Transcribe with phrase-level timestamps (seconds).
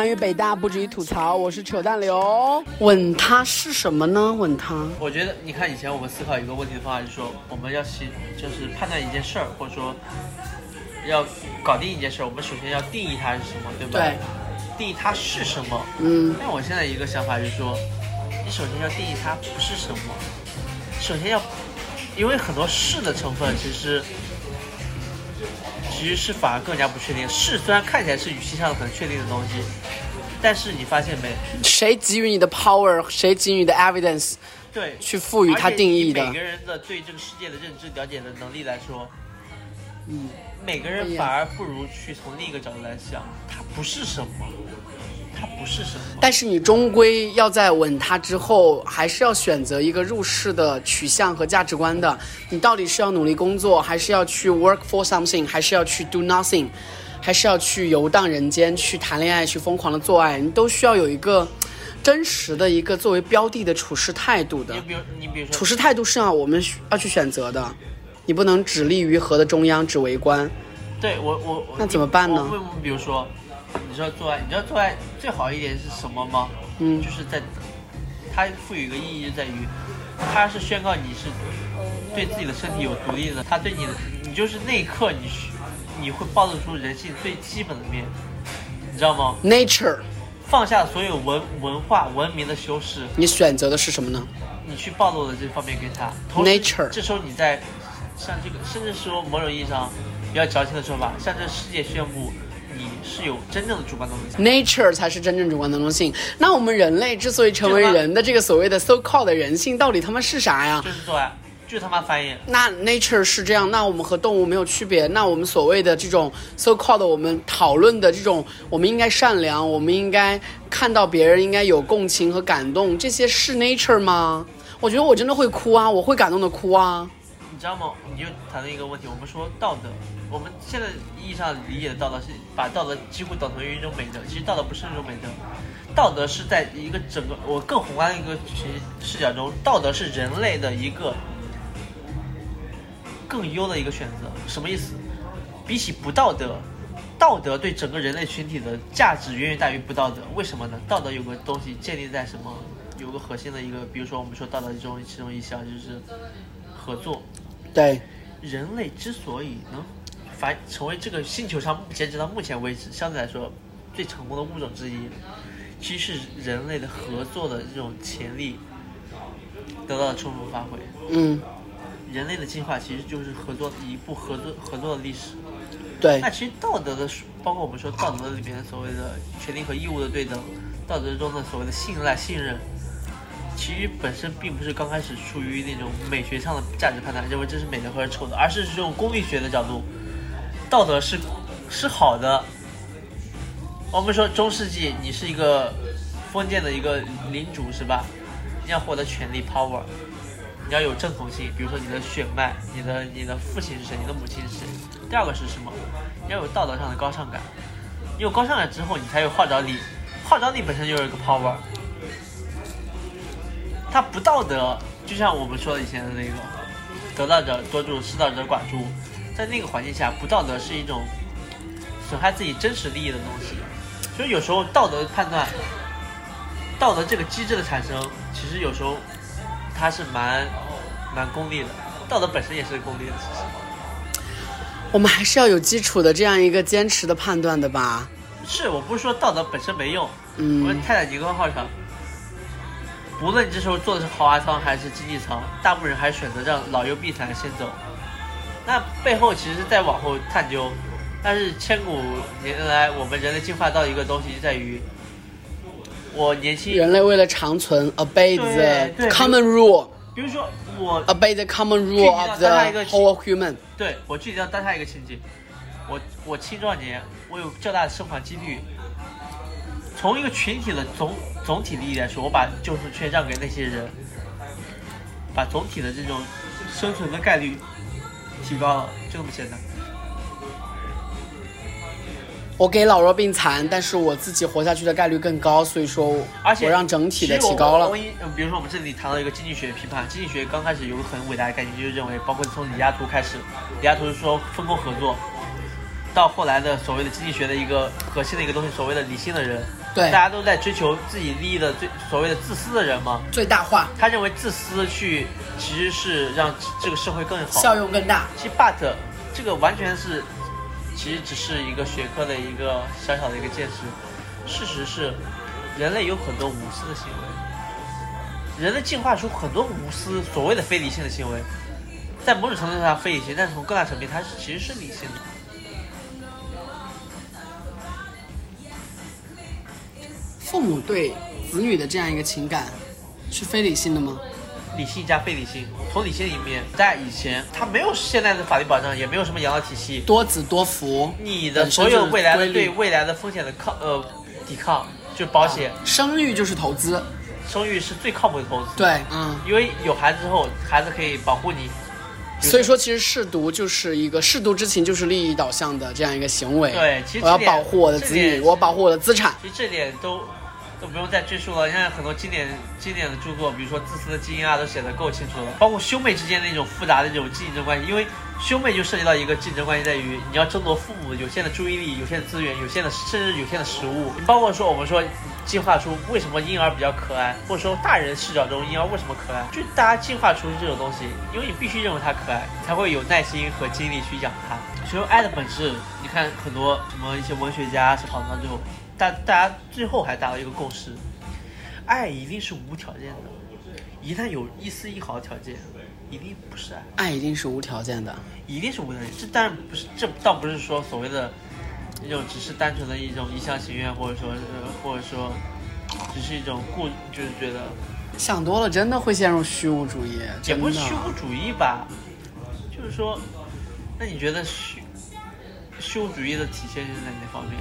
[0.00, 2.64] 关于北大不止于吐槽，我是扯淡刘。
[2.78, 4.32] 吻他是什么呢？
[4.32, 9.94] 吻他，我觉得你看以前我们思考一个问题的方法，就是说我们要先就是判断一件事儿，或者说
[11.06, 11.22] 要
[11.62, 14.00] 搞定一件事儿，我们首先要定义它是什么，对吧？
[14.00, 14.16] 对。
[14.78, 15.78] 定义它是什么？
[15.98, 16.34] 嗯。
[16.40, 17.76] 但我现在一个想法就是说，
[18.42, 20.14] 你首先要定义它不是什么，
[20.98, 21.42] 首先要，
[22.16, 24.02] 因为很多是的成分其实。
[26.00, 27.28] 其实是反而更加不确定。
[27.28, 29.62] 是虽然看起来是语气上很确定的东西，
[30.40, 31.28] 但是你发现没？
[31.62, 33.04] 谁给予你的 power？
[33.10, 34.36] 谁给予你的 evidence？
[34.72, 36.24] 对，去赋予它定义的。
[36.24, 39.06] 每个人的对这个世界的认知、了解的能力来说，
[40.08, 40.30] 嗯，
[40.64, 44.30] 每个人反而不如去从另一个角度来想，它不是什么。
[45.40, 52.18] 它不是什么，但是你终归要在吻他之后，还是要选择一个入世的取向和价值观的。
[52.50, 56.66] 你到底是要努力工作，还是要去 work for something，还是要去 do nothing，
[57.22, 60.38] 还是要去游荡人间，去谈恋爱，去疯狂的做爱？
[60.38, 61.48] 你都需要有一个
[62.02, 64.74] 真实的一个作为标的的处事态度的。
[64.74, 67.74] 你比如，你比如说，处事态度是要我们要去选择的，
[68.26, 70.50] 你不能只立于河的中央，只围观。
[71.00, 72.46] 对我，我那怎么办呢？
[72.82, 73.26] 比如说。
[73.88, 76.48] 你知道做爱，你知道做爱最好一点是什么吗？
[76.78, 77.40] 嗯，就是在，
[78.34, 79.66] 它赋予一个意义就在于，
[80.32, 81.28] 它是宣告你是
[82.14, 85.30] 对自己的身体有独立的，它对你的，你就是那一刻你，
[86.00, 88.04] 你会暴露出人性最基本的面，
[88.92, 89.98] 你知道吗？Nature，
[90.46, 94.26] 放下所有文文化文明的修饰，你选择的是什么呢？
[94.66, 96.12] 你去暴露了这方面给他。
[96.34, 97.60] Nature，这时候你在，
[98.16, 99.90] 像这个，甚至说某种意义上
[100.32, 102.32] 比较矫情的说法，向这个世界宣布。
[103.02, 106.12] 你是有真正的主观能动性，nature 才是真正主观能动性。
[106.38, 110.82] 那我们人类之所以成为人的这个所谓的 so called 的人性，到底他妈是啥呀？
[110.84, 111.32] 就是做爱，
[111.66, 112.34] 就他妈翻译。
[112.46, 115.06] 那 nature 是这样，那我们和动物没有区别。
[115.06, 124.44] 那我们所谓的这种 so called 我们讨论的这种，我们应该善良，我们应该看到别人应该有共情和感动，这些是 nature 吗？
[124.78, 127.08] 我觉得我真的会哭啊，我会感动的哭啊。
[127.60, 127.92] 你知道吗？
[128.16, 129.90] 你就谈论一个问题，我们说道德。
[130.30, 130.86] 我们现在
[131.22, 135.28] 意义上理解的道德是把道德几乎等同于一种美德，其实道德不是一种美德，
[135.94, 138.34] 道德是在一个整个我更宏观的一个
[138.98, 141.14] 视角中，道德是人类的一个
[143.28, 144.30] 更优的一个选择。
[144.48, 144.94] 什么意思？
[145.66, 146.56] 比起不道德，
[147.18, 150.22] 道德对整个人类群体的价值远远大于不道德。
[150.34, 150.80] 为什么呢？
[150.88, 152.56] 道德有个东西建立在什么？
[152.96, 156.00] 有个核心的一个，比如说我们说道德中其中一项就是
[156.74, 157.20] 合作。
[157.72, 158.00] 对，
[158.40, 159.82] 人类之所以能。
[160.40, 163.52] 发成为这个星球上截止到目前为止相对来说
[163.94, 164.94] 最成功的物种之一，
[165.78, 168.58] 其实是人类的合作的这种潜力
[169.86, 170.78] 得到了充分发挥。
[171.10, 171.38] 嗯，
[172.10, 175.36] 人类的进化其实就是合作一部合作合作的历史。
[176.00, 176.18] 对。
[176.22, 177.06] 那其实道德的，
[177.44, 180.40] 包括我们说道德里面所谓的权利和义务的对等，
[180.88, 182.58] 道德中的所谓的信赖信任，
[183.60, 189.82] 其实本身并不是刚开始出于那种美学上的价值判断，认为这是美的或者丑的，而是这种功利学的角度。
[190.70, 191.20] 道德是
[191.68, 192.42] 是好的。
[193.92, 195.74] 我们说中世纪，你是一个
[196.32, 198.02] 封建的一个领主是吧？
[198.64, 199.82] 你要获得权力 power，
[200.66, 204.66] 你要有正统性，比如说你的血脉，你的你的父亲是谁，你的母亲是谁。
[205.10, 205.70] 第二个是什么？
[206.26, 207.42] 你要有道德上的高尚感。
[208.16, 209.76] 你有高尚感之后，你才有号召力。
[210.24, 211.56] 号召力本身就是一个 power。
[213.92, 216.32] 它不道德，就像我们说以前的那个，
[217.16, 218.86] 得道者多助，失道者寡助。
[219.36, 221.02] 在那个环境下，不道德是一种
[222.08, 223.56] 损害自己真实利益的东西。
[224.16, 225.48] 所以有时候道德判断，
[226.78, 227.98] 道德这个机制的产生，
[228.34, 228.96] 其实有时候
[229.74, 230.46] 它是蛮
[231.16, 231.68] 蛮功利的。
[232.08, 233.12] 道德本身也是功利的。
[233.18, 233.44] 其实
[234.92, 238.08] 我们还是要有基础的这样一个坚持的判断的吧。
[238.46, 240.08] 是我不是说道德本身没用。
[240.36, 240.62] 嗯。
[240.62, 241.66] 我们泰坦尼克号上，
[243.20, 247.70] 不论你这时候坐的是豪华舱还是经济舱，大部分人还是选择让老幼病残先走。
[248.66, 250.72] 那背后其实再往后探究，
[251.22, 252.00] 但是千古
[252.42, 254.80] 年来我们人类进化到一个东西就在于，
[256.14, 259.86] 我年轻人类为了长存，obey the common rule。
[260.14, 260.48] 比如说
[260.78, 262.48] 我 obey the common rule of the
[262.84, 263.54] whole human。
[263.76, 265.20] 对我具体到当下一个情景，
[265.90, 268.60] 我我青壮年，我有较大的生还几率。
[270.00, 271.14] 从一个群体的总
[271.44, 273.86] 总体利益来说，我把救赎权让给那些人，
[275.34, 276.18] 把总体的这种
[276.72, 277.58] 生存的概率。
[278.42, 279.60] 提高了，就这么简单。
[282.56, 287.90] 我给老弱病残，但是我自己活下去的概率更高，所以说，而且我让整体的提高了。
[288.34, 293.36] 比如说，我们这里谈到一个经济学批判，经济学刚开始有个很伟大的概念，就是认为，包括从李亚图开始，
[293.82, 295.14] 李亚图是说分工合作，
[296.14, 299.62] 到后来的所谓的经济学的一个核心的一个东西，所谓的理性的人，
[299.94, 303.20] 对大家都在追求自己利益的最所谓的自私的人吗。
[303.32, 305.26] 最大化，他认为自私去
[305.58, 307.60] 其实是让这个社会更好。
[307.60, 308.26] 效用更大。
[308.36, 308.74] 其实 but
[309.34, 310.22] 这个完全是，
[310.96, 313.82] 其实只是一个学科的一个小小的一个见识。
[314.46, 315.12] 事实是，
[315.78, 321.40] 人类有很多无私的行为，人类进化出很多无私所谓的非理性的行为，
[322.24, 325.20] 在某种程度上非理性，但是从更大层面它是其实是理性的。
[330.50, 331.10] 父母对
[331.48, 332.66] 子女的这样一个情感
[333.30, 334.18] 是非理性的吗？
[334.76, 344.04] 理性加非理性，从理性里面，在以前他没有现在的法律保障，也没有什么养老体系，多子多福，你的所有未来的对未来的风险的抗呃
[344.48, 344.84] 抵抗，
[345.16, 347.00] 就保险、生育就是投资，
[347.48, 348.70] 生育是最靠谱的投资。
[348.76, 351.70] 对，嗯，因为有孩子之后，孩子可以保护你。
[352.40, 356.72] 所以说，其实舐犊就是一个舐犊之情，就是利益导向的这样一个行为。
[356.72, 359.34] 对，其实我要保护我的子女，我保护我的资产。
[359.42, 360.20] 其实这点都。
[360.80, 362.48] 都不用再赘述了，你看很多经典
[362.78, 365.52] 经典的著作，比如说《自私的基因》啊，都写的够清楚了。
[365.58, 368.06] 包括兄妹之间那种复杂的这种竞争关系，因为
[368.40, 374.10] 兄妹就涉及到一个竞争关系，在于你要争夺父母有限的注意力、有限的资源、有限的甚至有限的食物。
[374.26, 375.02] 包括说我们说
[375.44, 381.04] 进化出为什么婴儿比较可爱，或者说大人视角中婴儿为什么可爱，就大家进化出这种东西，
[381.34, 384.56] 因为你必须认为他可爱，才会有耐心和精力去养他。
[384.86, 388.58] 所以爱的本质，你看很多什么一些文学家是跑到最后。
[389.00, 390.94] 大大家最后还达到一个共识，
[391.86, 393.30] 爱一定是无条件的，
[394.02, 395.56] 一旦有一丝一毫的条件，
[396.10, 396.82] 一定不是爱。
[396.96, 398.14] 爱一定是无条件的，
[398.46, 399.10] 一定是无条件。
[399.18, 401.32] 这当然不是，这倒不是说所谓的
[402.02, 404.34] 那种只是单纯的一种一厢情愿，或者说，
[404.82, 405.32] 或者说，
[406.12, 407.60] 只是一种故，就是觉得
[408.18, 410.20] 想多了真的会陷入虚无主义。
[410.46, 411.88] 也不是虚无主义吧，
[412.70, 413.18] 就是说，
[413.98, 414.82] 那你觉得虚
[415.78, 417.58] 虚无主义的体现是在哪方面？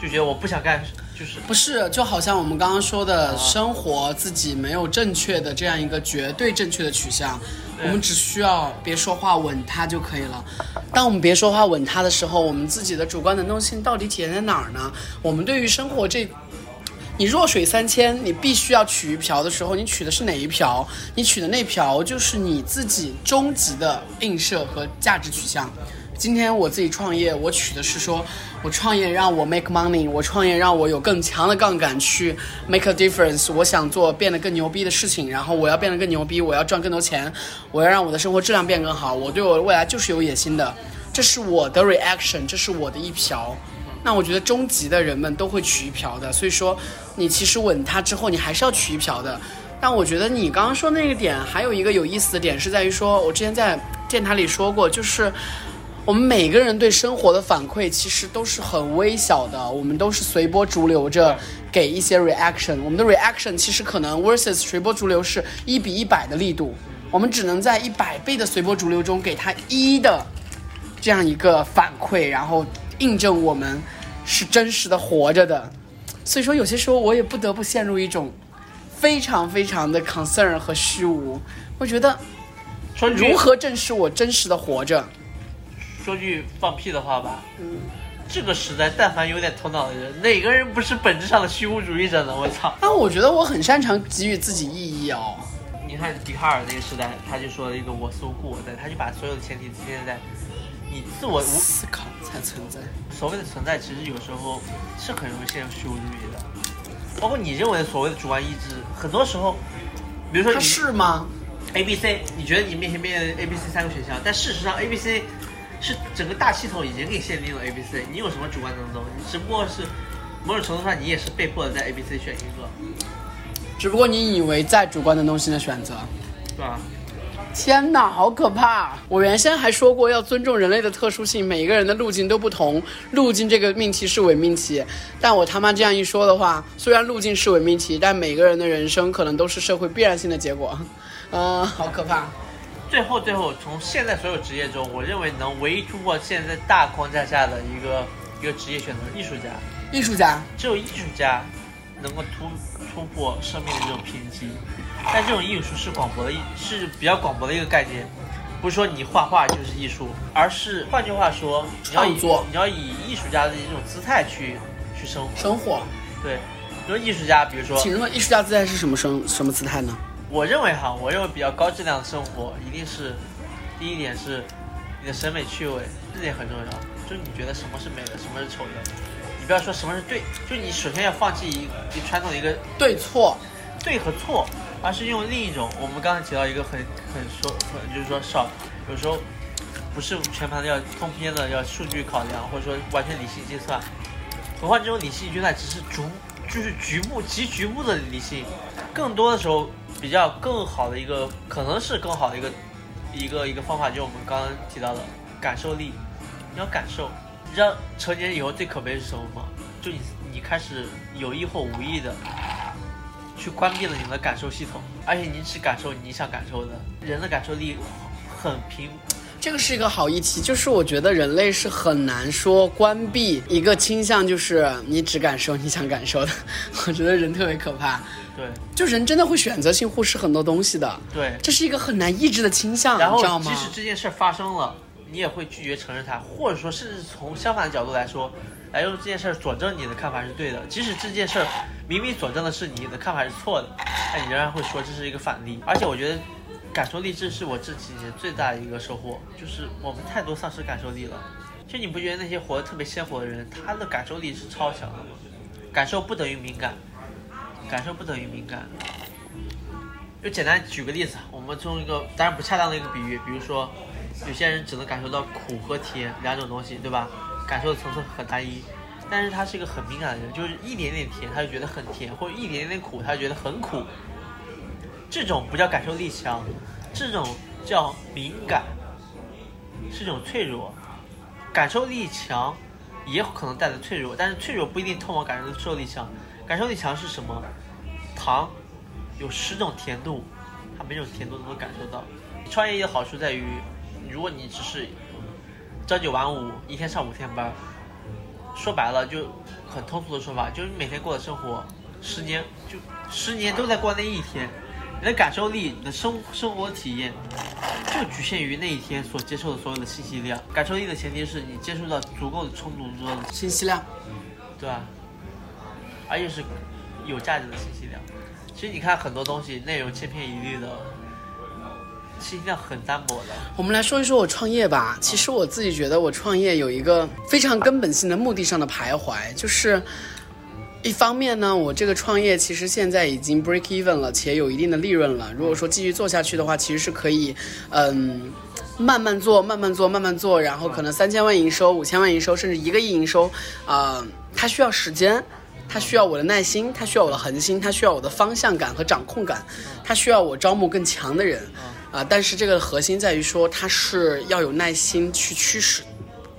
[0.00, 0.82] 就觉得我不想干，
[1.18, 7.38] 就是不是就好像我们刚刚说的生活自己没有正确的这样一个绝对正确的取向，
[7.82, 10.44] 我们只需要别说话吻他就可以了。
[10.92, 14.92] 当我们别说话吻他的时候，我们自己的主观能动性到底体现在哪儿呢？
[15.20, 16.28] 我们对于生活这，
[17.18, 20.86] 你弱水三千，你必须要取一瓢的时候，你取的是哪一瓢？
[21.16, 25.68] 你取的那瓢就是你自己终极的映射和价值取向。
[26.16, 28.24] 今天我自己创业，我取的是说，
[28.62, 32.36] 我创业让我 make money，我创业让我有更强的杠杆去
[32.68, 33.52] make a difference。
[33.52, 37.32] 我想做变得更牛逼的事情，然后我要变得更牛逼，我要赚更多钱，
[37.72, 39.12] 我要让我的生活质量变更好。
[39.12, 40.72] 我对我的未来就是有野心的，
[41.12, 43.56] 这是我的 reaction，这是我的一瓢。
[44.02, 46.76] 那我觉得终极的人们都会取一瓢的，所以说
[47.16, 49.40] 你其实稳它之后，你还是要取一瓢的。
[49.80, 53.78] 但我觉得你刚刚说那个点还有一个有意思的点是在于说，我之前在
[54.08, 55.32] 电台里说过，就是。
[56.04, 61.38] 我们每个人对生活的反馈其实都是很微小的，我们都是随波逐流着
[61.70, 62.78] 给一些 reaction。
[62.82, 66.74] 我们的 reaction 其实可能 versus 随波逐流是一比一百的力度，
[67.10, 70.24] 我们只能在一百倍的随波逐流中给他一的
[70.98, 72.64] 这样一个反馈，然后
[72.98, 73.80] 印证我们
[74.24, 75.70] 是真实的活着的。
[76.24, 78.30] 所以说，有些时候我也不得不陷入一种
[78.96, 81.40] 非常非常的 concern 和虚无。
[81.78, 82.18] 我觉得，
[82.94, 85.04] 说如何正视我真实的活着？
[86.04, 87.78] 说句放屁的话吧，嗯，
[88.28, 92.34] 这个时代，但凡有点头脑的人，哪个人不是本质上的虚无主义者呢？
[92.34, 92.74] 我操！
[92.80, 95.36] 但我觉得我很擅长给予自己意义哦。
[95.86, 100.18] 你看笛卡尔那个时代，他就说了一个“我思故我在”，他就把所有的前提体现在
[100.90, 102.80] 你自我无思考才存在。
[103.10, 104.60] 所谓的存在，其实有时候
[104.98, 106.40] 是很容易陷入虚无主义的。
[107.20, 109.56] 包括你认为的所谓的主观意志，很多时候，
[110.32, 111.26] 比如说他是吗
[111.74, 115.22] ？A、B、C，你觉得你面前面 A、B、C 三个选项，但事实上 A、B、C。
[115.80, 119.04] 是整个大系统已经给限定了 A、B、C，你有什么主观能动？
[119.16, 119.86] 你只不过是
[120.44, 122.68] 某种程度上，你也是被迫的在 A、B、C 选一个。
[123.78, 125.94] 只不过你以为在主观能动性的选择，
[126.48, 126.80] 对吧？
[127.58, 128.96] 天哪，好可怕！
[129.08, 134.82] 我原先还说过要尊重人类的特殊性，每一个人的路径都不同，路径这个命题是伪命题。
[135.20, 140.78] 但我他妈这样一说的话，虽然路径是伪命题，但每个人的人生可能都是社会必然性的结果。
[141.32, 142.28] 嗯， 好可怕。
[142.88, 148.06] 最后，最后，从现在所有职业中，我认为能唯一突破现在大框架下的一个
[148.40, 149.50] 一个职业选择，艺术家。
[149.92, 151.42] 艺术家，只有艺术家
[152.00, 152.48] 能够突
[152.94, 154.46] 突破生命的这种贫瘠。
[155.04, 158.06] 但这种艺术是广博的，是比较广博的一个概念，
[158.60, 164.58] 不是说你画画就是艺术，而是换句话说，你要以你要以艺术家的一种姿态去
[164.98, 165.30] 去生活。
[165.36, 165.82] 生活，
[166.22, 166.38] 对。
[166.86, 169.94] 比如艺术家，比如说，请问艺术家姿态是什么生什么姿态呢？
[170.30, 173.14] 我认为哈，我认为比较高质量的生活，一定是
[173.78, 174.42] 第一点是
[175.02, 175.82] 你的审美趣味，
[176.14, 176.64] 这点很重要。
[177.06, 178.90] 就是你觉得什么是美的，什么是丑的，
[179.38, 183.36] 你不要说什么是对，就你首先要放弃一一传统的一个对错，
[183.84, 184.48] 对和错，
[184.82, 185.70] 而是用另一种。
[185.80, 186.78] 我们刚才提到一个很
[187.12, 188.48] 很说，很就是说少，
[188.88, 189.18] 有时候
[189.94, 193.80] 不是全盘的要通篇的要数据考量，或者说完全理性计算。
[194.60, 196.02] 何况这种理性计算只是逐
[196.48, 198.44] 就是局部极局部的理性，
[198.92, 199.70] 更多的时候
[200.00, 202.50] 比较更好的一个可能是更好的一个
[203.12, 205.00] 一个一个方法，就是我们刚刚提到的
[205.40, 205.92] 感受力。
[206.52, 207.08] 你要感受，
[207.48, 209.42] 你知道成年以后最可悲是什么吗？
[209.80, 210.00] 就你
[210.32, 212.12] 你开始有意或无意的
[213.38, 216.72] 去关闭了你的感受系统，而且你只感受你想感受的。
[217.00, 217.76] 人的感受力
[218.36, 218.90] 很平，
[219.40, 226.32] 这个是一个好议题，就是我觉得人类是很难说关闭一个倾向，就是你只感受你想感受的。
[226.86, 228.00] 我觉得人特别可怕，
[228.36, 231.32] 对就人真的会选择性忽视很多东西的，对。
[231.42, 233.64] 这是一个很难抑制的倾向，然后你知道吗即？
[233.64, 234.74] 使这件事发生了，
[235.10, 238.30] 你也会拒绝承认它，或者说甚至从相反的角度来说，
[238.72, 240.64] 来用这件事佐证你的看法是对的。
[240.66, 241.44] 即使这件事
[241.88, 243.68] 明明佐证的是你的看法是错的，
[244.12, 245.60] 但你仍然会说这是一个反例。
[245.66, 246.18] 而且我觉得
[246.72, 251.16] 感受力这是我这几年最大的一个收获，就是我们太多丧失感受力了。
[251.66, 255.04] 就你不觉得那些活得特别鲜活的人，他的感受力是超强的吗？
[255.72, 256.74] 感受不等于敏感，
[257.70, 258.66] 感受不等于敏感。
[260.22, 263.70] 就简单举个例子，我们从一个当然不恰当的一个比喻，比如说，
[264.26, 267.08] 有些人只能感受到苦和甜两种东西，对吧？
[267.48, 268.62] 感受的层次很单一，
[269.10, 273.82] 但是他是一个很敏感的人，就是一点点甜他就觉得很甜，或者一点点苦他就觉得很苦。
[275.08, 276.44] 这种不叫感受力强，
[276.92, 277.26] 这种
[277.64, 278.64] 叫敏感，
[279.90, 280.74] 是一种脆弱。
[281.50, 282.54] 感受力强
[283.06, 286.06] 也可能带来脆弱，但是脆弱不一定通往感受力强。
[286.46, 287.42] 感受力强是什么？
[288.14, 288.50] 糖
[289.18, 290.22] 有十种甜度，
[290.76, 292.04] 它每种甜度都能感受到。
[292.50, 293.44] 创业的好处在于，
[294.10, 294.86] 如果你只是
[295.88, 297.50] 朝九晚五，一天上五天班，
[298.54, 299.32] 说白了就
[299.66, 301.64] 很通俗的说法，就是你每天过的生活，
[302.02, 302.78] 十年就
[303.10, 304.50] 十年都在过那一天，
[305.00, 307.14] 你的感受力、你的生生活体验
[307.86, 310.38] 就局限于那一天所接受的所有的信息量。
[310.52, 313.82] 感受力的前提是你接触到足够的、充足足够的信息量，
[314.60, 314.82] 对吧？
[316.06, 316.44] 而且是
[317.06, 317.98] 有价值的信息量。
[318.54, 320.68] 其实你看很多东西内容千篇一律的，
[322.20, 323.34] 信息量很单薄的。
[323.56, 324.98] 我们来说一说我创业吧。
[325.00, 329.82] 其实我自己觉得我创业有一个非常根本性的目的上的徘徊，就是
[330.82, 335.32] 一方面呢，我这个创业其实现在已经 break even 了，且有一定的利润了。
[335.36, 337.34] 如果说继续做下去的话，其实是可以，
[337.70, 338.32] 嗯。
[338.80, 343.28] 慢慢做，慢慢做，慢慢做，然后可能三千万营收、五千万营收，甚至一个亿营收，
[343.66, 344.06] 啊、
[344.36, 345.20] 它需要时间，
[345.68, 349.44] 它需要我的耐心，它需要我的恒心，它需要我的方向感和掌控感，
[349.82, 351.42] 它需要我招募更强的人，
[351.90, 355.82] 啊、但是这个核心在于说，它是要有耐心去驱使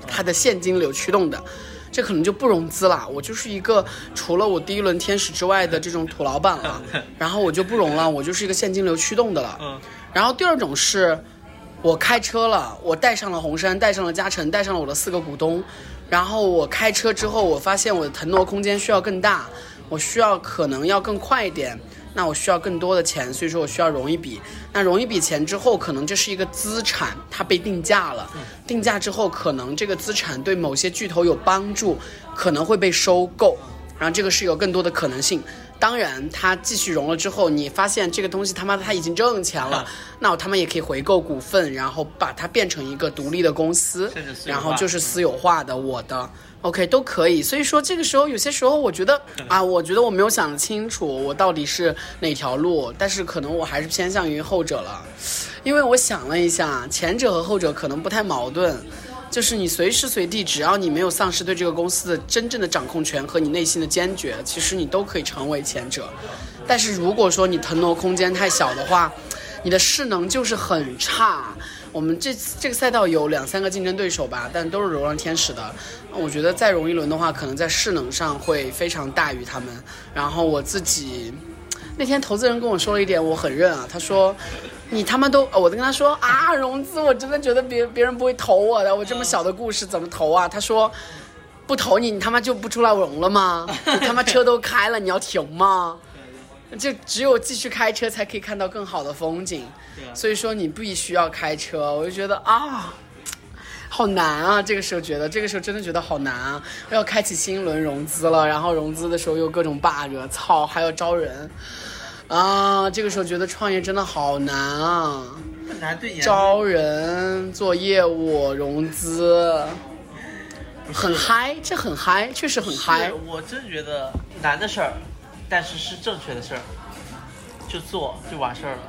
[0.08, 1.44] 它的现金流驱动的。
[1.92, 6.82] 这可能就不融资了，我就是一个除了我第一轮天使之外的这种土老板了，
[7.18, 9.58] 然后我就不融了，我就是一个现金流驱动的了。
[9.60, 9.80] 嗯
[10.14, 11.18] 然后第二种是，
[11.82, 15.64] 我开车了，我带上了红杉，带上了嘉诚，带上了我的四个股东，
[16.10, 19.48] 然后我开车之后，我发现我的腾挪空间需要更大，
[19.88, 21.80] 我需要可能要更快一点，
[22.20, 24.42] 那我需要更多的钱，所以说我需要融一笔。
[24.74, 28.30] 那融一笔钱之后，可能这是一个资产，它被定价了，
[28.68, 31.98] 定价之后，可能这个资产对某些巨头有帮助，
[32.36, 33.58] 可能会被收购，
[33.98, 35.42] 然后这个是有更多的可能性。
[35.80, 39.88] 当然，它继续融了之后，你发现这个东西他妈的它已经挣钱了，
[40.20, 44.12] 那我他们也可以回购股份，然后把它变成一个独立的公司
[44.46, 46.30] 然后就是私有化的我的
[46.62, 47.42] ，OK 都可以。
[47.42, 55.06] 所以说这个时候有些时候我觉得啊，我觉得我没有想清楚我到底是哪条路，但是可能我还是偏向于后者了，
[55.64, 58.78] 因为我想了一下，前者和后者可能不太矛盾。
[59.32, 66.10] 就是你随时随地，只要你没有丧失对这个公司的真正的掌控权和你内心的坚决，其实你都可以成为前者。
[66.66, 69.14] 但是如果说你腾挪空间太小的话，
[69.62, 71.54] 你的势能就是很差。
[71.92, 75.76] 我们这这个赛道有两三个竞争对手吧，但都是流浪天使的。
[76.12, 79.68] 我觉得再融一轮的话，可能在势能上会非常大于他们。
[80.14, 81.34] 然后我自己
[81.98, 83.88] 那天投资人跟我说了一点，我很认啊。
[83.92, 84.36] 他说
[84.90, 90.48] ：“你他妈都……”我都跟他说啊，融资我真的觉得别别人不会投我的，我这么小的故事怎么投啊？
[90.48, 90.92] 他说
[91.68, 93.68] ：“不投你，你他妈就不出来融了吗？
[93.86, 95.98] 你他妈车都开了，你要停吗？”
[96.78, 99.66] 就只有继续开车才可以看到更好的风景，
[100.14, 101.92] 所以说你必须要开车。
[101.92, 102.94] 我就觉得啊，
[103.92, 104.62] 好难啊！
[104.62, 106.64] 这个时候觉得，这个时候真的觉得好难啊！
[106.92, 111.50] 要开启新一轮融资了，然后融资的时候又各种 bug，操，还要招人
[112.28, 112.90] 啊！
[112.90, 115.26] 这个时候觉得创业真的好难啊！
[115.82, 119.66] 难对你来说招人、做业务、融资，
[120.94, 123.12] 很嗨，这很嗨，确实很嗨。
[123.26, 124.94] 我真觉得难的事儿，
[125.50, 126.62] 但是是正确的事儿，
[127.68, 128.80] 就做就完事儿了。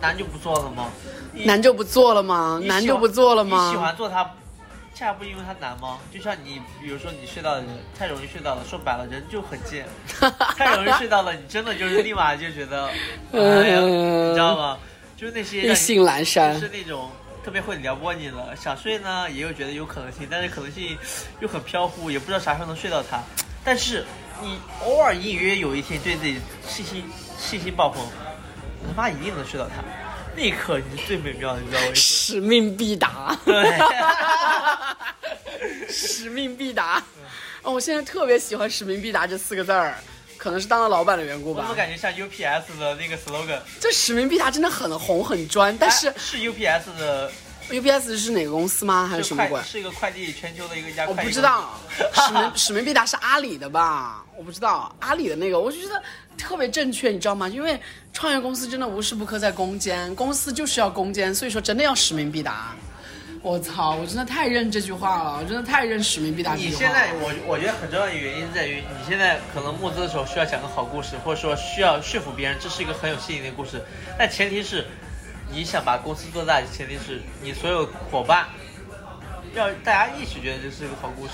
[0.00, 0.90] 难 就不做了吗？
[1.32, 2.60] 你难就不做了吗？
[2.64, 3.76] 难就不做了吗你喜？
[3.78, 4.28] 欢做它，
[4.94, 5.98] 这还不因为它难吗？
[6.12, 9.86] 就像你，比如说你睡到的人太容易睡到了，说白了人就很贱，
[10.56, 12.86] 太容易睡到了，你真的就是立马就觉得，
[13.32, 14.78] 哎呀，你知道吗？
[15.16, 17.10] 就是那些让你意兴阑珊就是那种
[17.44, 20.96] 特别会撩拨你的，想睡呢也有觉得有可能性，但是可能性
[21.40, 23.20] 又很飘忽，也不知道啥时候能睡到他。
[23.62, 24.04] 但是
[24.42, 27.04] 你偶尔隐隐约约有一天对自己信心
[27.38, 28.29] 信心爆棚，我
[28.88, 29.82] 他妈一定能睡到他，
[30.36, 33.08] 那一刻你是最美妙的，你知道为什使命必达。
[33.10, 33.38] 么？
[33.44, 33.78] 对。
[35.88, 37.02] 使命必达。
[37.62, 39.94] 哦，我现在特别喜欢“使命必达”这四个字儿，
[40.38, 41.76] 可能是当了老板的缘故吧我怎么。
[41.76, 43.58] 感觉像 UPS 的那个 slogan？
[43.78, 47.30] 这“使命必达”真的很红很专，但是哎是 UPS 的，
[47.70, 49.06] UPS 是哪个公司吗？
[49.06, 49.62] 还是是什么鬼快？
[49.62, 51.14] 是一个快递全球的一个一家我。
[51.14, 51.78] 不知道，
[52.14, 54.24] 使命使命必达是阿里的吧？
[54.36, 56.02] 我不知道阿里的那个，我就觉得
[56.36, 57.48] 特别正确，你知道吗？
[57.48, 57.78] 因为
[58.12, 62.74] 创业公司真的无时不刻在攻坚，公司就是要攻坚，所以说真的要使命必达。
[63.42, 66.72] 我操，我真的太认这句话了，我真的太认使命必达这句话。
[66.72, 73.82] 你现在，我我觉得很重要的原因在于，你现在可能募资的时候需要讲个好故事，或者说需要说服别人，这是一个很有吸引力的故事。
[74.18, 74.86] 但前提是，
[75.52, 78.46] 你想把公司做大，前提是你所有伙伴
[79.54, 81.32] 要大家一起觉得这是一个好故事。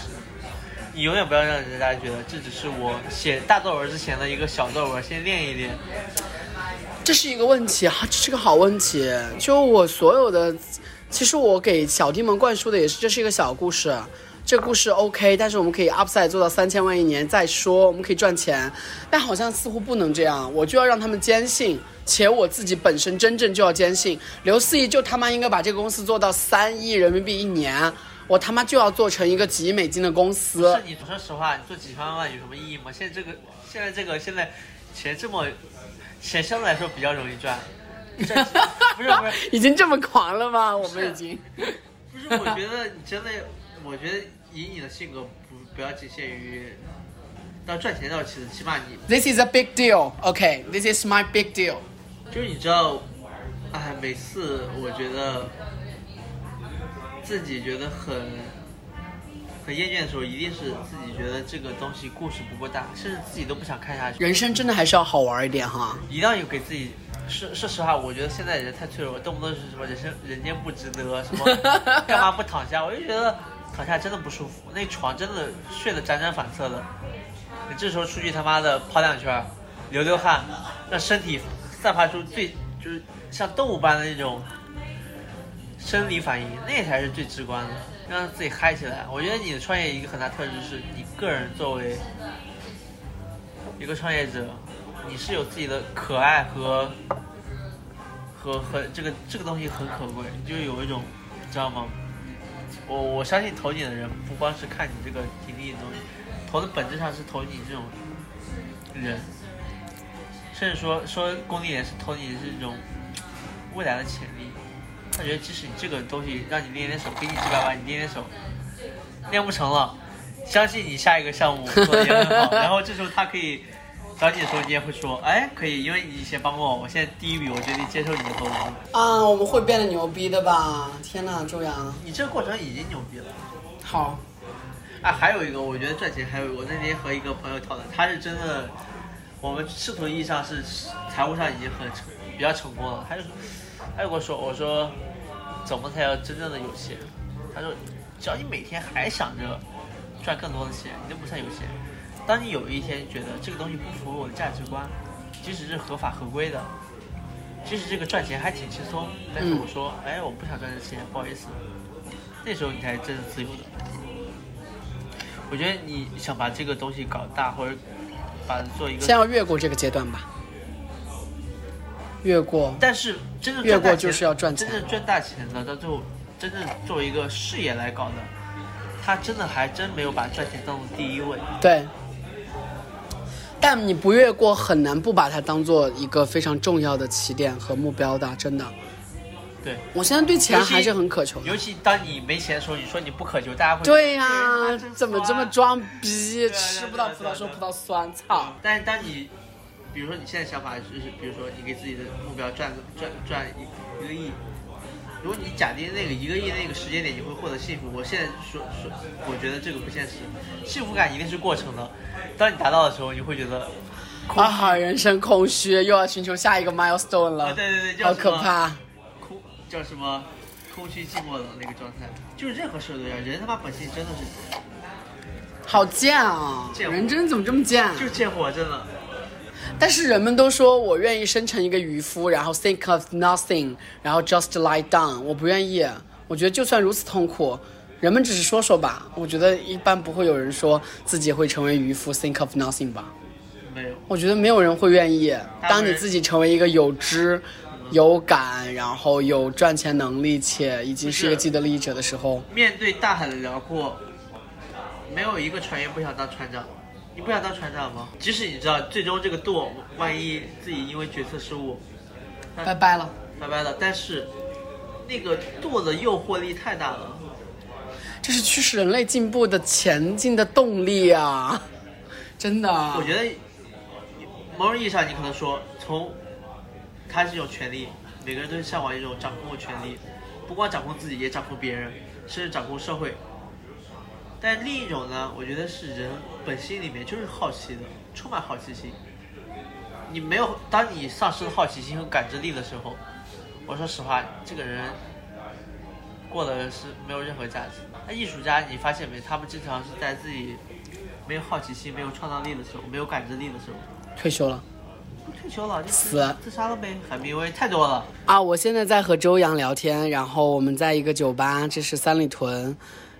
[0.94, 5.70] 你永远不要让人家觉得这只是我写大作文之前的一个小作文，先练一练。
[7.04, 9.12] 这是一个问题啊，这是个好问题。
[9.38, 10.56] 就我所有的，
[11.10, 13.94] 其实我给小弟们灌输的也是，这是一个小故事。
[14.46, 18.70] 这个故事 OK，但是我们可以 upside 做到三千万一年再说，我们可以赚钱。
[19.10, 27.92] 但好像似乎不能这样，我就要让他们坚信，且我自己本身真正就要坚信，刘思怡就他妈应该把这个公司做到三亿人民币一年，
[28.28, 30.82] 我他妈就要做成一个几亿美金的公司是。
[30.86, 32.92] 你说实话，你做几千万有什么意义吗？
[32.92, 33.36] 现在这个
[33.68, 34.48] 现在这个现在
[34.94, 35.44] 钱这么
[36.22, 37.58] 钱相对来说比较容易赚，
[38.28, 38.46] 赚
[38.96, 40.76] 不是不是 已经这么狂了吗？
[40.76, 41.36] 我们已经。
[41.56, 43.30] 不是，我觉得你真的，
[43.84, 44.18] 我觉得
[44.56, 46.72] 以你的性格不不要仅限于
[47.66, 50.12] 到赚钱到其次，起码你 This is a big deal.
[50.22, 51.76] Okay, this is my big deal.
[52.30, 53.02] 就是你知道，
[53.72, 55.46] 哎，每次我觉得
[57.22, 58.16] 自己觉得很
[59.66, 64.24] 很厌倦的时候，一定是自己觉得这个东西故事不够大，甚至自己都不想看下去。
[64.24, 65.98] 人生真的还是要好玩一点哈。
[66.08, 66.92] 一定要有给自己。
[67.28, 71.44] 说说实话，我觉得现在人太脆弱，动不动就是什么人生人间不值得，什么
[72.06, 72.84] 干嘛不躺下？
[72.84, 73.36] 我就觉得
[73.76, 76.82] 躺下真的不舒服，那床真的睡得辗转反侧的。
[77.68, 79.44] 你这时候出去他妈的跑两圈，
[79.90, 80.42] 流流汗，
[80.90, 81.38] 让身体
[81.82, 82.48] 散发出最
[82.82, 84.42] 就是像动物般的那种
[85.78, 87.74] 生理反应，那才是最直观的，
[88.08, 89.04] 让自己嗨起来。
[89.10, 91.98] 我觉得你的创业一个很大特质是你个人作为
[93.78, 94.48] 一个创业者，
[95.06, 96.90] 你是有自己的可爱和
[98.38, 101.02] 和和这个这个东西很可贵，你就有一种，
[101.44, 101.86] 你知道吗？
[102.88, 105.98] 我我相信投你的人不光是看你这个体力的东西，
[106.50, 107.82] 投的本质上是投你这种
[108.94, 109.18] 人，
[110.54, 112.76] 甚至说说功利也是投你这种
[113.74, 114.50] 未来的潜力。
[115.12, 118.24] 他觉得即使你这个东西让你练练手，给你几百万，你练练手，
[119.30, 119.96] 练不成了，
[120.44, 123.64] 相信你下一个项目做的也很好， 然后这时候他可以
[124.18, 128.52] 找你的时候，你也会说，哎，可以，因为你以前帮过我，我现在第一笔我决定接受你的投资。
[128.92, 130.90] 啊，我们会变得牛逼的吧？
[131.02, 133.26] 天哪，周洋，你这个过程已经牛逼了。
[133.82, 134.18] 好，
[135.02, 138.70] 啊，还有一个，我觉得赚钱还有我那天和一个朋友讨论，他是真的，
[139.42, 140.64] 我们世俗意义上是
[141.10, 143.04] 财务上已经很成比较成功了。
[143.06, 143.22] 他就
[143.94, 144.90] 他就跟我说，我说
[145.66, 146.96] 怎么才叫真正的有钱？
[147.54, 147.70] 他说，
[148.18, 149.60] 只要你每天还想着
[150.24, 151.68] 赚更多的钱，你就不算有钱。
[152.26, 154.84] 当你有一天觉得这个东西不符合我的价值观，
[155.42, 156.60] 即使是合法合规的，
[157.64, 161.46] 即使这个赚钱还挺轻松，但是嗯我说，哎，我不想赚这钱，不好意思，
[162.44, 163.64] 那时候你才是真正自由的。
[165.48, 167.76] 我觉得你想把这个东西搞大，或者
[168.48, 170.28] 把它做一个，先要越过这个阶段吧。
[172.24, 176.02] 越过，但是真正越过就是要赚钱真正赚大钱的，到最后
[176.40, 178.14] 真正作为一个事业来搞的，
[179.04, 181.38] 他真的还真没有把赚钱当做第一位。
[181.60, 181.86] 对。
[183.60, 188.64] 但你不越过，很难不把它当做一个非常重要的起点和目标的，真的。
[189.64, 191.46] 对，我现在对钱还是很渴求的。
[191.48, 196.48] 尤其当你没钱的时候，你说你不渴求，大家会对呀、怎么这么装逼？
[196.50, 198.52] 吃不到葡萄说葡萄酸，操！
[198.62, 199.28] 但是当你，
[199.92, 204.30] 比如说你现在想法就是，比如说你给自己的目标赚赚赚一一个亿，
[205.26, 208.88] 如果你假定那个一个亿那个时间点你会获得幸福，我现在说说，
[209.26, 210.12] 我觉得这个不现实。
[210.64, 211.90] 幸福感一定是过程的，
[212.38, 213.68] 当你达到的时候，你会觉得
[214.36, 217.46] 啊，人生空虚，又要寻求下一个 milestone 了。
[217.46, 218.68] 啊，对对对，叫好可怕。
[219.18, 220.22] 空叫什么
[220.72, 224.56] 空虚寂寞的那个状态，就是任何事都一样，人他妈本性真的是
[225.66, 226.70] 好贱啊！
[226.72, 227.84] 贱人真怎么这么贱？
[227.94, 228.86] 就是贱货，真的。
[229.78, 235.20] 但是人们都说我愿意生成一个渔夫，然后 think of nothing，然后 just lie down。
[235.20, 235.86] 我不愿意，
[236.26, 237.58] 我觉得就算如此痛苦，
[238.00, 239.06] 人们只是说说吧。
[239.14, 243.12] 我觉得一般不会有人说自己会成为渔夫 think of nothing 吧。
[243.74, 245.36] 没有，我觉得没有人会愿意。
[245.68, 247.40] 当你自己成为一个有知、
[247.90, 253.94] 有感，然后有赚钱能力且已经是一个既得利益者的时候，面对大海的辽阔，
[255.14, 256.64] 没有一个船员不想当船长。
[257.16, 258.08] 你不想当船长吗？
[258.18, 261.80] 即使你知道最终这个舵，万一自己因为决策失误，
[262.54, 263.10] 拜拜了。
[263.40, 264.28] 拜拜了，但是
[265.08, 267.16] 那个舵的诱惑力太大了。
[268.20, 271.62] 这是驱使人类进步的前进的动力啊！
[272.36, 272.70] 真的。
[272.70, 273.34] 我觉得
[274.58, 276.12] 某种意义上，你可能说，从
[277.08, 277.88] 它是一种权利，
[278.26, 279.96] 每个人都是向往一种掌控的权利，
[280.46, 281.90] 不光掌控自己，也掌控别人，
[282.26, 283.14] 甚至掌控社会。
[284.40, 286.10] 但另一种呢，我觉得是人
[286.44, 287.80] 本心里面就是好奇的，
[288.14, 288.92] 充满好奇心。
[290.12, 292.94] 你没有，当你丧失了好奇心和感知力的时候，
[293.66, 294.84] 我说实话，这个人
[296.30, 297.80] 过的是没有任何价值。
[298.06, 299.20] 那艺术家，你发现没？
[299.20, 300.56] 他们经常是在自己
[301.26, 303.76] 没有好奇心、没有创造力的时候，没有感知力的时候，
[304.16, 304.62] 退休了
[305.40, 306.96] 退休了就死自杀了呗。
[307.08, 308.40] 海明威太多了，啊！
[308.40, 312.76] 我现在在和周洋聊天，然后我们在一个酒吧，这是三里屯。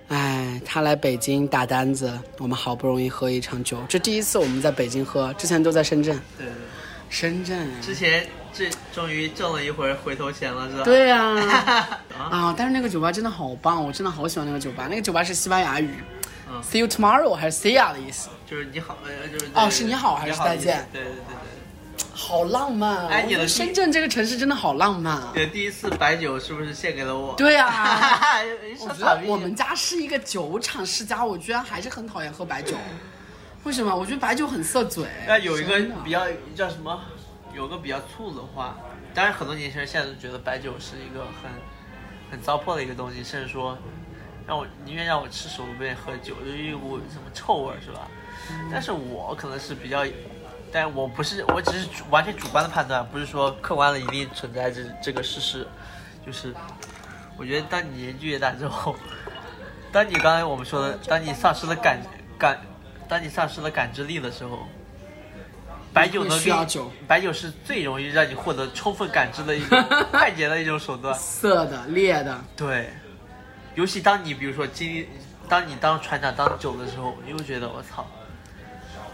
[0.09, 6.17] 哎，他来北京打单子，我们好不容易喝一场酒，这第一次我们在北京喝，之前都在深圳。
[6.39, 6.63] 对对对。
[7.09, 10.83] 深圳，之前这终于挣了一回回头钱了，是吧？
[10.85, 11.23] 对呀、
[12.19, 12.55] 啊，啊！
[12.57, 14.89] 但是那个酒吧真的好棒，我真的好喜欢那个酒吧。
[14.91, 16.03] 那个酒吧是西班牙语、
[16.51, 21.56] 嗯 s e e you tomorrow 还是 see ya 的意思，就是你好，呃，就是哦是你好还是再见对对对对
[22.15, 23.07] 好浪漫。
[23.09, 25.21] 哎你的深圳这个城市真的好浪漫。
[25.33, 25.43] 对。
[25.43, 27.35] 你的第一次白酒是不是献给了我？
[27.35, 28.41] 对啊，
[28.81, 32.75] 我 我觉得我们家是一个酒厂世家，我居然还是很讨厌喝白酒。
[33.65, 33.95] 为什么？
[33.95, 35.07] 我觉得白酒很涩嘴。
[35.27, 37.01] 那有一个比较叫什么？
[37.55, 38.77] 有个比较粗鲁的话，
[39.15, 41.51] 当然很多年轻人现在都觉得白酒是一个很
[42.31, 43.79] 很糟粕的一个东西，甚至说
[44.47, 48.09] 让我宁愿让我吃屎，我都不愿意喝酒，就一股什么臭味儿，是吧？
[48.71, 50.05] 但是我可能是比较，
[50.77, 55.67] 但我不是，我只是完全主观的判断，不是说客观的一定存在这这个事实，
[56.27, 56.55] 就是
[57.39, 58.95] 我觉得当你年纪越大之后，
[59.91, 61.99] 当你刚才我们说的， 当你丧失了感
[62.39, 62.61] 感，
[63.09, 64.69] 当你丧失了感知力的时候。
[65.95, 71.15] 白酒能酒白酒是最容易让你获得充分感知的一种快捷的一种手段。
[71.19, 72.91] 涩的、烈的，对，
[73.77, 75.09] 尤其当你比如说经历，
[75.49, 78.07] 当你当船长当久的时候，你会觉得我操，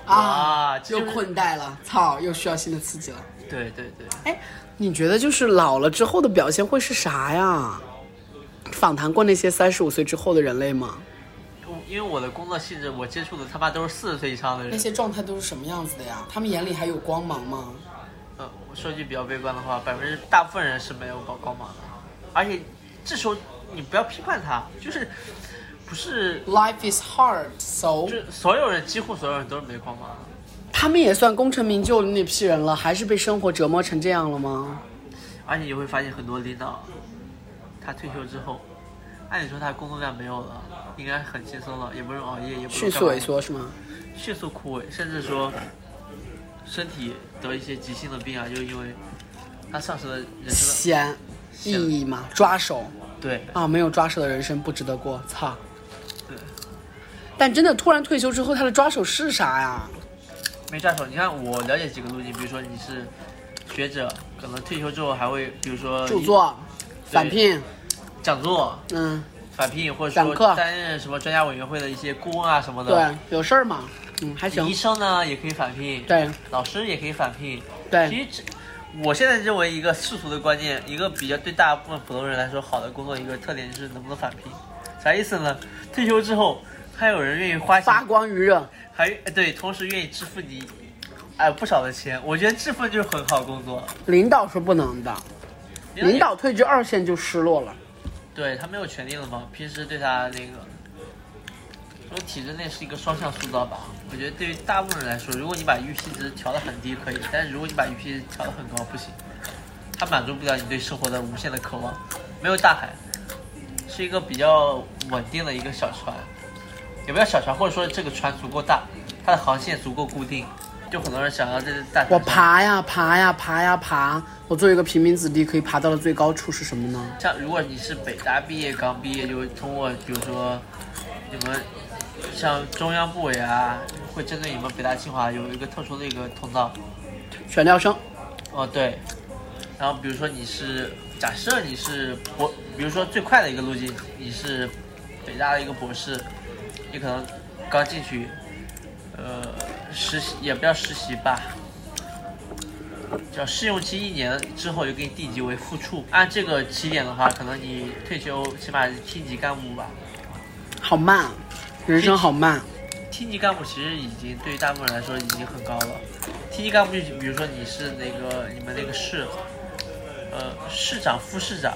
[0.07, 3.19] 啊，又困怠了，操，又需要新的刺激了。
[3.49, 4.41] 对对对，哎，
[4.77, 7.81] 你觉得就是老了之后的表现会是啥呀？
[8.73, 10.97] 访谈过那些三十五岁之后的人类吗？
[11.67, 14.73] 我因为我的工作性质，我接触的他妈都是四十岁以上的人。
[14.73, 16.25] 那些状态都是什么样子的呀？
[16.29, 17.69] 他们眼里还有光芒吗？
[18.39, 21.75] 呃，我说句比较悲观的话，百分之大部分人是没有高光芒的，
[22.33, 22.61] 而且
[23.05, 23.37] 这时候
[23.75, 25.07] 你不要批判他，就是
[25.93, 30.07] 不是 Life is hard, so 就所有人几乎所有人都是煤矿吗。
[30.73, 34.81] 他们也算功成名就的那批人了，还是被生活折磨成这样了吗？
[35.45, 36.83] 而且你会发现很多领导，
[37.85, 38.63] 他退休之后，
[39.29, 40.63] 按理说他工作量没有了，
[40.97, 43.69] 应该很轻松了，也不用熬夜，也不用迅速萎缩是吗？
[44.17, 45.53] 迅速枯萎，甚至说
[46.65, 48.95] 身体得一些急性的病啊，就是因为
[49.71, 51.15] 他丧失了人生的闲
[51.65, 52.83] 意义嘛，抓手
[53.21, 55.55] 对啊，没有抓手的人生不值得过，操！
[57.33, 59.89] 对但真的突然退休之后，他的抓手是啥呀？
[60.71, 61.05] 没抓手。
[61.07, 63.07] 你看我了解几个路径，比如说你是
[63.75, 64.09] 学者，
[64.41, 66.57] 可能退休之后还会，比如说著作、
[67.05, 67.61] 返聘，
[68.23, 69.23] 讲座、嗯，
[69.55, 72.91] 返聘，或者说担任什么专家委员会的一些顾问啊什么的。
[72.91, 73.85] 对，有事儿嘛，
[74.23, 77.63] 嗯，还行医，生呢也可以返聘，对老师也可以返聘。
[77.91, 78.43] 对其，实这，
[79.05, 84.51] 我现在认为一个世俗的观念，一个比较对大部分普通人来说好的工作，一个特点就是能不能返聘。
[85.03, 85.59] 啥意思呢？
[85.93, 86.63] 退休之后，
[86.97, 90.63] 还有人愿意花钱发，光余热，还对，同时愿意支付你，
[91.37, 92.21] 哎不少的钱。
[92.25, 93.83] 我觉得这份就是很好工作。
[94.07, 95.15] 领导是不能的，
[95.95, 97.75] 领导退居二线就失落了。
[98.35, 100.53] 对他没有权利了嘛，平时对他那个，
[102.09, 103.81] 说体制内是一个双向塑造吧。
[104.11, 109.09] 我觉得对于大部分人来说，如果你把预期值调得很低可以，但是如果你把预期值调得很高不行，
[109.99, 111.95] 它满足不了你对生活的无限的渴望。
[112.41, 112.89] 没有大海，
[113.89, 116.15] 是一个比较稳定的一个小船，
[117.07, 118.83] 也不叫小船，或者说这个船足够大，
[119.25, 120.47] 它的航线足够固定，
[120.91, 122.19] 就很多人想要在这大我。
[122.19, 127.05] 爬呀爬呀爬呀爬，我作为一个平民子弟，可以爬到的最高处是什么呢？
[127.19, 130.61] 像如果你是北大毕业刚毕业，就会通过比如说
[131.31, 131.61] 你们
[132.35, 133.79] 像中央部委啊，
[134.15, 136.73] 会针对你们北大清华有一个特殊的一个通道。
[137.49, 137.97] 选调生，
[138.53, 138.99] 哦，对。
[139.79, 144.71] 然后比如说你是假设你是博，比如说最快的一个路径，你是
[145.27, 146.21] 北大的一个博士，
[146.93, 147.25] 你可能
[147.71, 148.29] 刚进去，
[149.17, 149.43] 呃，
[149.93, 151.41] 实习也不叫实习吧，
[153.35, 156.05] 叫试用期一年之后就给你定级为副处。
[156.11, 159.87] 按这个起点的话，可能你退休起码是厅级干部吧。
[160.83, 161.31] 好慢，
[161.87, 162.61] 人生好慢。
[163.11, 165.89] 厅级干部其实已经对于大部分人来说已经很高了。
[166.51, 169.27] 厅级干部就比如说你是那个你们那个市，
[170.31, 171.75] 呃，市长、副市长，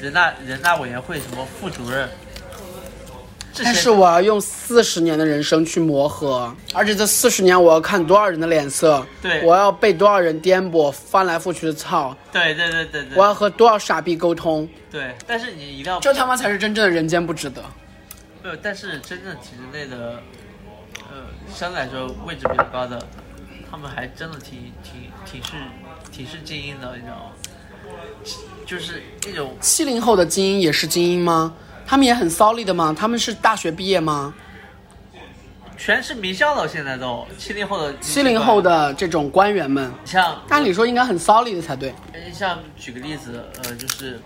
[0.00, 2.08] 人大人大委员会什么副主任，
[3.64, 17.62] 但是我要用四十年的人生去磨合，而且这四十年我要看多少人的脸色，对我要被多少人颠簸、翻来覆去的操，对对对对对我要和多少傻逼沟通，对，但是你一定要这他妈才是真正的人间不值得。
[18.42, 20.22] 没有，但是真正体制内的，
[21.10, 23.00] 呃，相对来说位置比较高的，
[23.70, 25.50] 他们还真的挺挺挺是
[26.10, 27.32] 挺是精英的，你知道吗？
[28.66, 31.54] 就是那种七零后的精英也是精英吗？
[31.88, 32.94] 他们也很骚利的吗？
[32.94, 34.34] 他们是大学毕业吗？
[35.78, 41.94] 全是名校了，现在都七零后的七零后，的这种官员们，像按理说应该很骚利的才对。
[42.30, 44.20] 像举个例子，呃，就是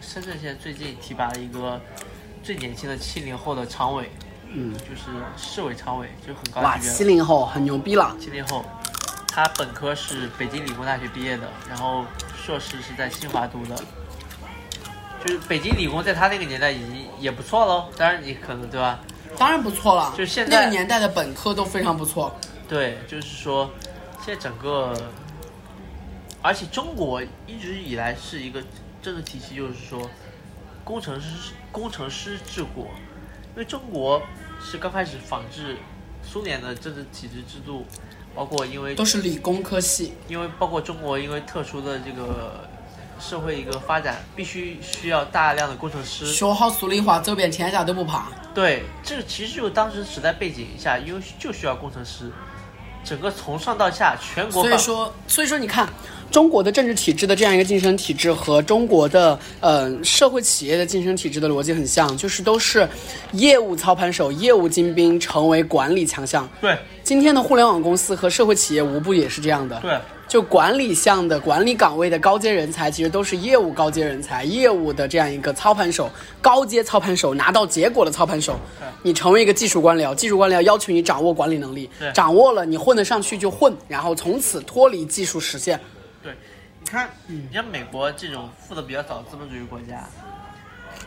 [0.00, 1.80] 深圳现在最近提拔了一个
[2.42, 4.10] 最年轻的七零后的常委，
[4.52, 6.76] 嗯，就是市委常委，就很高哇。
[6.78, 8.16] 七零后很牛逼了。
[8.18, 8.64] 七零后，
[9.28, 12.04] 他本科是北京理工大学毕业的，然后
[12.44, 13.76] 硕士是在清华读的。
[15.24, 19.00] 就是北京理工在他那个年代已经也不错喽，当然你可能对吧？
[19.38, 22.38] 当然不错了，就现在那个年代的本科都非常不错。
[22.68, 23.70] 对，就是说，
[24.24, 24.94] 现在整个，
[26.42, 28.62] 而且中国一直以来是一个
[29.02, 30.08] 政治体系，就是说，
[30.84, 32.84] 工程师工程师治国，
[33.54, 34.22] 因为中国
[34.62, 35.76] 是刚开始仿制
[36.22, 37.86] 苏联的政治体制制度，
[38.34, 42.68] 包括因为都是理工科系，因为包括中国因为特殊的这个
[43.26, 46.26] 社会一个发展，必须需要大量的工程师。
[46.26, 48.26] 学好数理化，走遍天下都不怕。
[48.54, 52.30] 对，这个其实就是当时时代背景下，因为就需要工程师，
[53.02, 54.62] 整个从上到下全国。
[54.62, 55.88] 所以说，所以说你看，
[56.30, 62.88] 中国的政治体制的这样一个晋升体制和中国的呃社会企业的晋升体制的逻辑很像，就是都是
[63.32, 66.48] 业务操盘手、业务精兵成为管理强项。
[66.60, 69.78] 对今天的互联网公司和社会企业无不也是这样的。
[69.80, 76.10] 对就管理项的管理岗位的高阶人才，其实都是业务高阶人才，业务的这样一个操盘手，
[76.40, 78.58] 高阶操盘手，拿到结果的操盘手。
[79.02, 85.78] 你成为一个技术官僚，技术官僚要求你掌握管理能力，掌握了你混得上去就混，然后从此脱离技术实现。
[86.24, 86.34] 对，
[86.80, 90.08] 你看，你像美国这种富的比较早的资本主义国家，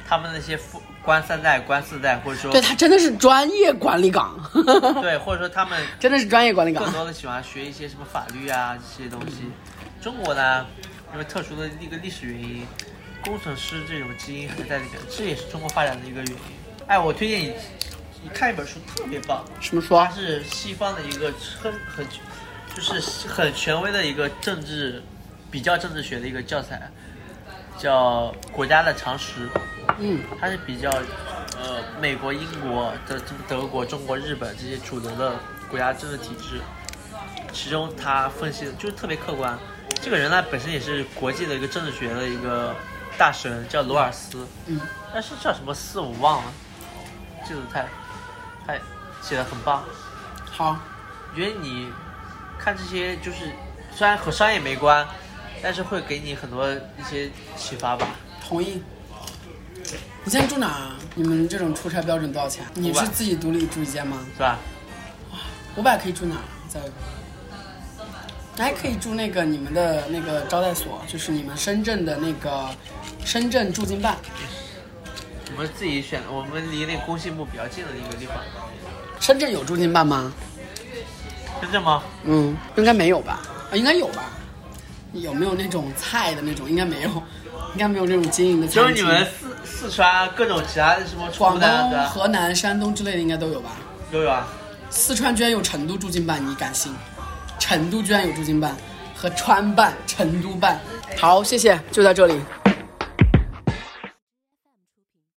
[0.08, 4.40] 他们那些富官三代、官四代，或者说对他真的是专业管理岗
[5.02, 6.94] 对，或者说他们真的是专业管理岗更。
[6.94, 9.50] 多的喜欢学一些什么法律啊这些东西。
[10.00, 10.68] 中国呢，
[11.14, 12.68] 因为特殊的一个历史原因，
[13.24, 16.38] 工程师这种基因还在里面，这也是中国发展的一个原因。
[16.86, 17.54] 哎，我推荐你，
[18.24, 20.08] 你看一本书特别棒，什么书它？
[20.12, 22.06] 是西方的一个很很，
[22.78, 25.02] 就是很权威的一个政治
[25.50, 26.80] 比较政治学的一个教材，
[27.76, 29.48] 叫《国家的常识》。
[29.98, 30.88] 嗯，它是比较
[31.60, 35.34] 呃美国、英国的德国、中国、日本这些主流的
[35.72, 36.62] 国家政治体制，
[37.52, 39.58] 其中他分析的就是特别客观。
[40.00, 42.76] 这个人呢本身也是国际的一个政治学的一个
[43.18, 44.80] 大神，叫罗尔斯，嗯，
[45.12, 46.54] 但是叫什么斯我忘了，
[47.44, 47.88] 记得太
[48.68, 48.80] 太
[49.20, 49.84] 写的很棒。
[50.52, 50.78] 好，
[51.32, 51.92] 我觉得你
[52.60, 53.52] 看这些就是
[53.96, 55.08] 虽然和商业没关，
[55.62, 58.08] 但是会给你很多一些启发吧。
[58.48, 58.82] 同意。
[60.24, 60.96] 你现在住哪啊？
[61.15, 62.65] 你们这种出差标准多少钱？
[62.74, 64.26] 你是自己独立住一间吗？
[64.34, 64.60] 是吧？
[65.78, 66.41] 五百可以住哪儿？
[66.67, 66.82] 在，
[68.58, 72.70] 还可以住那个你们的那个招待所，就是你们深圳的那个
[73.24, 74.17] 深圳驻京办。
[75.56, 78.36] 我们自己选，我们离那工信部比较近的一个地方。
[79.20, 80.34] 深圳有驻京办吗？
[81.62, 82.02] 深圳吗？
[82.24, 83.39] 嗯，应该没有吧？
[83.72, 84.24] 啊，应该有吧？
[85.13, 86.70] 有没有那种菜的那种？
[86.70, 87.10] 应该没有，
[87.74, 88.67] 应该没有那种经营的。
[88.67, 91.70] 就是你们四四川啊各种其他的什么广东、
[92.06, 93.72] 河南、山东之类的应该都有吧？
[94.12, 94.48] 都有啊。
[94.89, 96.93] 四川居然有成都驻京办，你敢信？
[97.60, 98.76] 成都居然有驻京办
[99.15, 100.80] 和川办、成都办。
[101.17, 102.39] 好，谢谢，就在这里。